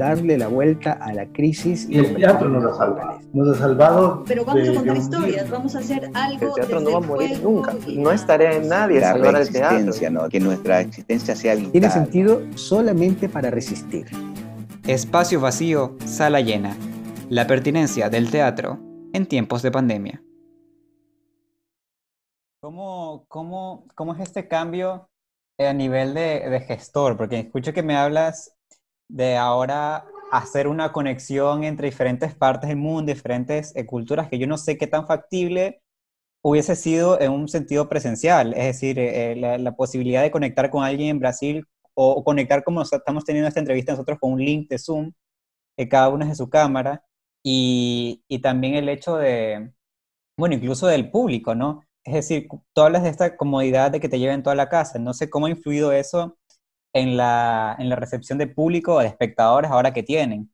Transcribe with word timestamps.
darle 0.00 0.38
la 0.38 0.48
vuelta 0.48 0.92
a 0.92 1.12
la 1.12 1.26
crisis. 1.26 1.86
Y 1.88 1.98
el 1.98 2.16
teatro 2.16 2.48
nos 2.48 2.64
ha 2.64 2.76
salvado. 2.76 3.20
Nos 3.34 3.48
ha 3.54 3.60
salvado. 3.60 4.24
Pero 4.26 4.44
vamos 4.46 4.68
a 4.68 4.74
contar 4.74 4.96
historias, 4.96 5.50
vamos 5.50 5.76
a 5.76 5.78
hacer 5.78 6.10
algo. 6.14 6.46
El 6.48 6.54
teatro 6.54 6.80
no 6.80 6.92
va 6.92 6.96
a 6.96 7.00
morir 7.00 7.42
nunca. 7.42 7.74
No 7.94 8.10
es 8.10 8.26
tarea 8.26 8.58
de 8.58 8.66
nadie 8.66 9.00
la 9.00 9.12
salvar 9.12 9.36
el 9.36 9.52
teatro. 9.52 10.10
¿no? 10.10 10.28
Que 10.28 10.40
nuestra 10.40 10.80
existencia 10.80 11.36
sea 11.36 11.54
vital. 11.54 11.72
Tiene 11.72 11.90
sentido 11.90 12.40
solamente 12.56 13.28
para 13.28 13.50
resistir. 13.50 14.06
Espacio 14.86 15.38
vacío, 15.38 15.96
sala 16.06 16.40
llena. 16.40 16.74
La 17.28 17.46
pertinencia 17.46 18.08
del 18.08 18.30
teatro 18.30 18.80
en 19.12 19.26
tiempos 19.26 19.60
de 19.60 19.70
pandemia. 19.70 20.22
¿Cómo, 22.62 23.26
cómo, 23.28 23.86
cómo 23.94 24.14
es 24.14 24.20
este 24.20 24.48
cambio 24.48 25.10
a 25.58 25.72
nivel 25.74 26.14
de, 26.14 26.48
de 26.48 26.60
gestor? 26.60 27.18
Porque 27.18 27.38
escucho 27.38 27.74
que 27.74 27.82
me 27.82 27.96
hablas 27.96 28.56
de 29.10 29.36
ahora 29.36 30.04
hacer 30.30 30.68
una 30.68 30.92
conexión 30.92 31.64
entre 31.64 31.88
diferentes 31.88 32.34
partes 32.34 32.68
del 32.68 32.78
mundo, 32.78 33.12
diferentes 33.12 33.74
eh, 33.76 33.84
culturas, 33.86 34.28
que 34.28 34.38
yo 34.38 34.46
no 34.46 34.56
sé 34.56 34.78
qué 34.78 34.86
tan 34.86 35.06
factible 35.06 35.82
hubiese 36.42 36.76
sido 36.76 37.20
en 37.20 37.32
un 37.32 37.48
sentido 37.48 37.88
presencial, 37.88 38.54
es 38.54 38.64
decir, 38.64 38.98
eh, 38.98 39.32
eh, 39.32 39.58
la, 39.58 39.76
posibilidad 39.76 40.22
de 40.22 40.30
conectar 40.30 40.70
con 40.70 40.84
alguien 40.84 41.10
en 41.10 41.18
Brasil 41.18 41.66
o, 41.94 42.24
conectar 42.24 42.64
como 42.64 42.82
estamos 42.82 43.24
teniendo 43.24 43.48
esta 43.48 43.60
entrevista 43.60 43.92
nosotros 43.92 44.18
con 44.20 44.32
un 44.34 44.44
link 44.44 44.68
de 44.70 44.78
Zoom, 44.78 45.12
que 45.76 45.88
cada 45.88 46.08
uno 46.08 46.24
es 46.24 46.30
de 46.30 46.36
su 46.36 46.48
cámara, 46.50 47.04
y, 47.42 48.24
y, 48.28 48.40
también 48.40 48.74
el 48.74 48.88
hecho 48.88 49.16
de, 49.16 49.72
bueno, 50.36 50.54
incluso 50.54 50.86
del 50.86 51.10
público, 51.10 51.54
¿no? 51.54 51.82
Es 52.04 52.14
decir, 52.14 52.48
tú 52.74 52.82
hablas 52.82 53.02
de 53.02 53.10
esta 53.10 53.36
comodidad 53.36 53.90
de 53.90 54.00
que 54.00 54.08
te 54.08 54.18
lleven 54.18 54.42
toda 54.42 54.56
la 54.56 54.68
casa, 54.68 54.98
no 54.98 55.14
sé 55.14 55.30
cómo 55.30 55.46
ha 55.46 55.50
influido 55.50 55.92
eso 55.92 56.38
en 56.92 57.16
la, 57.16 57.76
en 57.78 57.88
la 57.88 57.96
recepción 57.96 58.38
de 58.38 58.46
público 58.46 58.94
o 58.94 59.00
de 59.00 59.06
espectadores 59.06 59.70
ahora 59.70 59.92
que 59.92 60.02
tienen. 60.02 60.50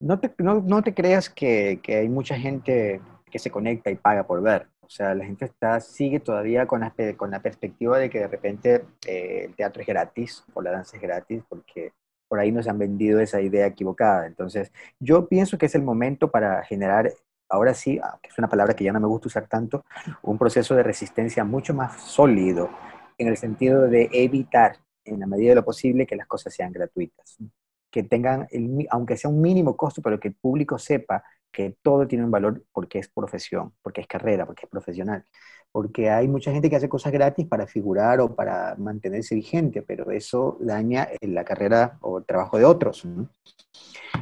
No 0.00 0.18
te, 0.18 0.34
no, 0.38 0.60
no 0.60 0.82
te 0.82 0.94
creas 0.94 1.30
que, 1.30 1.80
que, 1.82 1.96
hay 1.96 2.08
mucha 2.08 2.38
gente 2.38 3.00
que 3.30 3.38
se 3.38 3.50
conecta 3.50 3.90
y 3.90 3.96
paga 3.96 4.26
por 4.26 4.42
ver. 4.42 4.68
O 4.80 4.88
sea, 4.88 5.14
la 5.14 5.24
gente 5.24 5.44
está, 5.46 5.80
sigue 5.80 6.20
todavía 6.20 6.66
con 6.66 6.80
la, 6.80 6.94
con 7.16 7.30
la 7.30 7.40
perspectiva 7.40 7.98
de 7.98 8.10
que 8.10 8.20
de 8.20 8.28
repente 8.28 8.84
eh, 9.06 9.46
el 9.46 9.54
teatro 9.54 9.82
es 9.82 9.88
gratis 9.88 10.44
o 10.54 10.62
la 10.62 10.70
danza 10.70 10.96
es 10.96 11.02
gratis, 11.02 11.42
porque 11.48 11.92
por 12.28 12.38
ahí 12.38 12.52
nos 12.52 12.68
han 12.68 12.78
vendido 12.78 13.20
esa 13.20 13.40
idea 13.40 13.66
equivocada. 13.66 14.26
Entonces, 14.26 14.72
yo 15.00 15.28
pienso 15.28 15.58
que 15.58 15.66
es 15.66 15.74
el 15.74 15.82
momento 15.82 16.30
para 16.30 16.62
generar, 16.64 17.12
ahora 17.48 17.74
sí, 17.74 18.00
que 18.22 18.28
es 18.28 18.38
una 18.38 18.48
palabra 18.48 18.74
que 18.74 18.84
ya 18.84 18.92
no 18.92 19.00
me 19.00 19.06
gusta 19.06 19.28
usar 19.28 19.48
tanto, 19.48 19.84
un 20.22 20.38
proceso 20.38 20.74
de 20.74 20.82
resistencia 20.82 21.44
mucho 21.44 21.74
más 21.74 22.00
sólido, 22.00 22.70
en 23.18 23.28
el 23.28 23.36
sentido 23.36 23.88
de 23.88 24.08
evitar 24.12 24.76
en 25.06 25.20
la 25.20 25.26
medida 25.26 25.50
de 25.50 25.56
lo 25.56 25.64
posible, 25.64 26.06
que 26.06 26.16
las 26.16 26.26
cosas 26.26 26.54
sean 26.54 26.72
gratuitas. 26.72 27.38
Que 27.90 28.02
tengan, 28.02 28.46
el, 28.50 28.86
aunque 28.90 29.16
sea 29.16 29.30
un 29.30 29.40
mínimo 29.40 29.76
costo, 29.76 30.02
pero 30.02 30.20
que 30.20 30.28
el 30.28 30.34
público 30.34 30.78
sepa 30.78 31.24
que 31.50 31.76
todo 31.82 32.06
tiene 32.06 32.24
un 32.24 32.30
valor 32.30 32.64
porque 32.72 32.98
es 32.98 33.08
profesión, 33.08 33.72
porque 33.82 34.02
es 34.02 34.06
carrera, 34.06 34.44
porque 34.46 34.66
es 34.66 34.70
profesional. 34.70 35.24
Porque 35.72 36.08
hay 36.10 36.26
mucha 36.28 36.52
gente 36.52 36.70
que 36.70 36.76
hace 36.76 36.88
cosas 36.88 37.12
gratis 37.12 37.46
para 37.46 37.66
figurar 37.66 38.20
o 38.20 38.34
para 38.34 38.74
mantenerse 38.76 39.34
vigente, 39.34 39.82
pero 39.82 40.10
eso 40.10 40.56
daña 40.60 41.08
la 41.20 41.44
carrera 41.44 41.98
o 42.00 42.18
el 42.18 42.24
trabajo 42.24 42.56
de 42.58 42.64
otros. 42.64 43.04
¿no? 43.04 43.28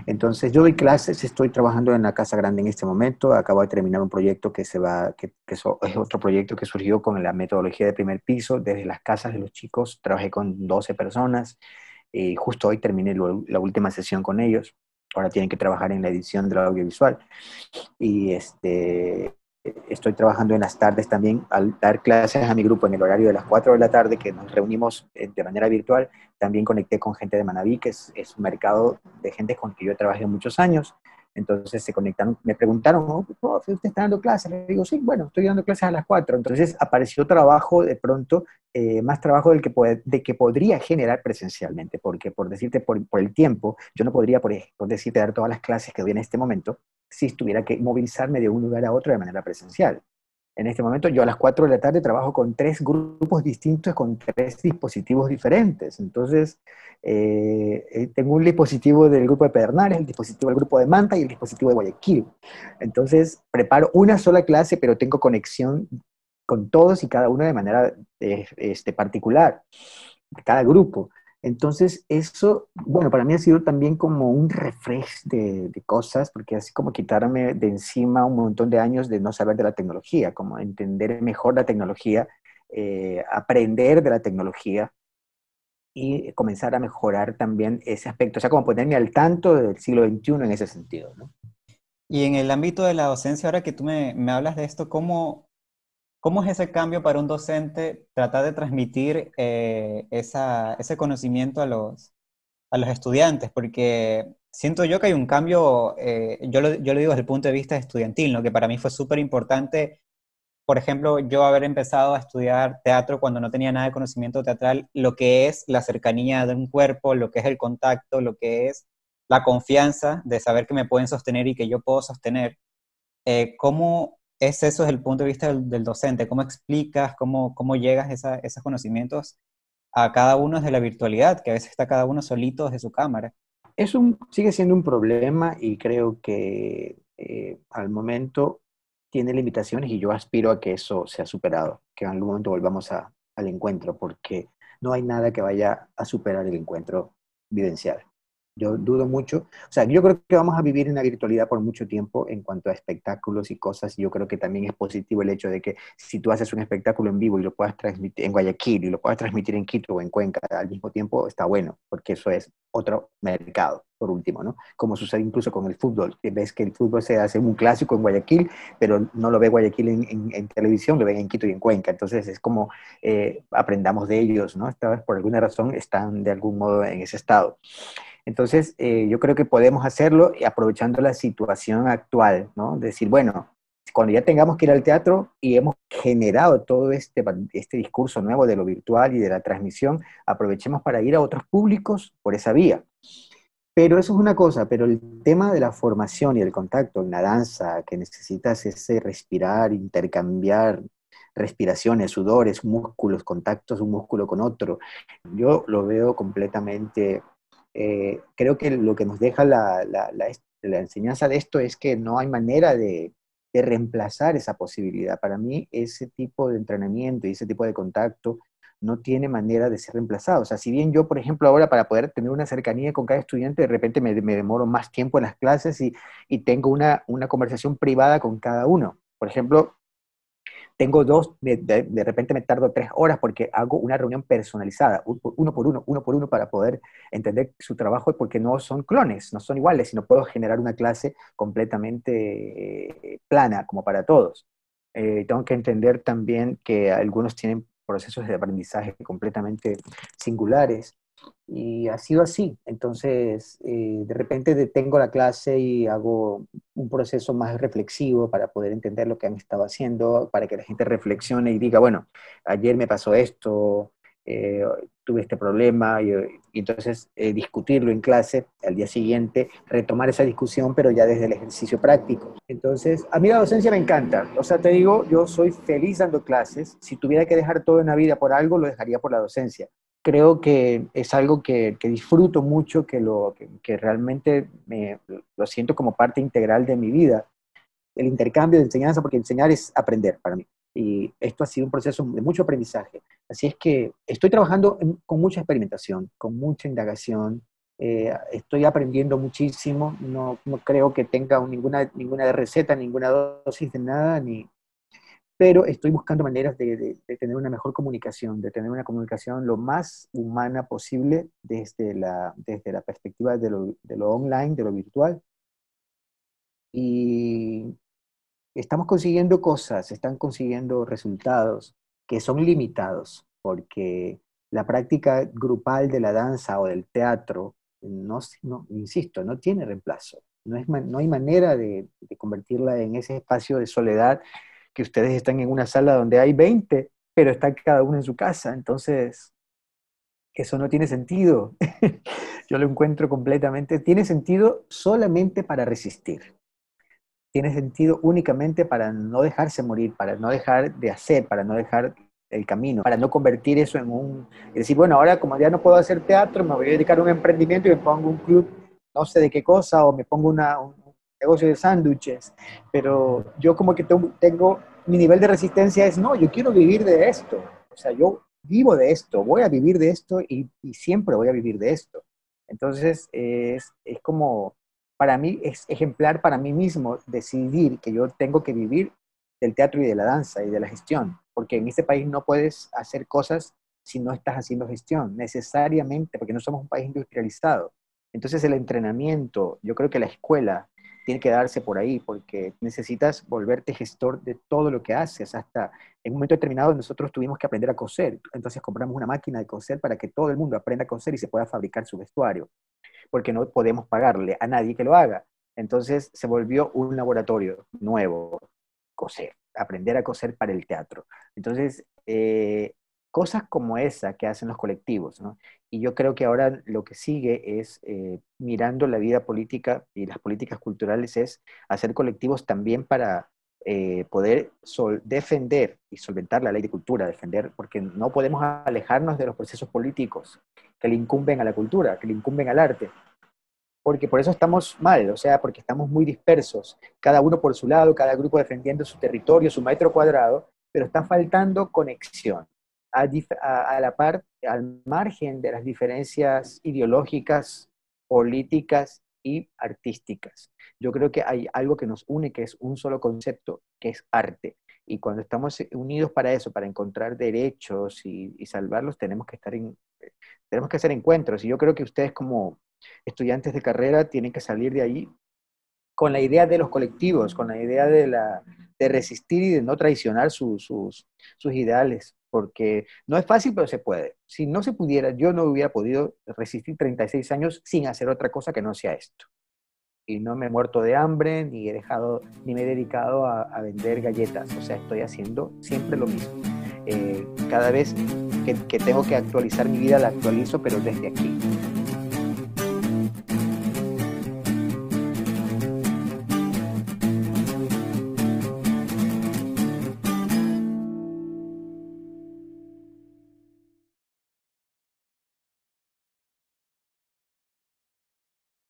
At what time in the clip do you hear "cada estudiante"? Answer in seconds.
223.06-223.62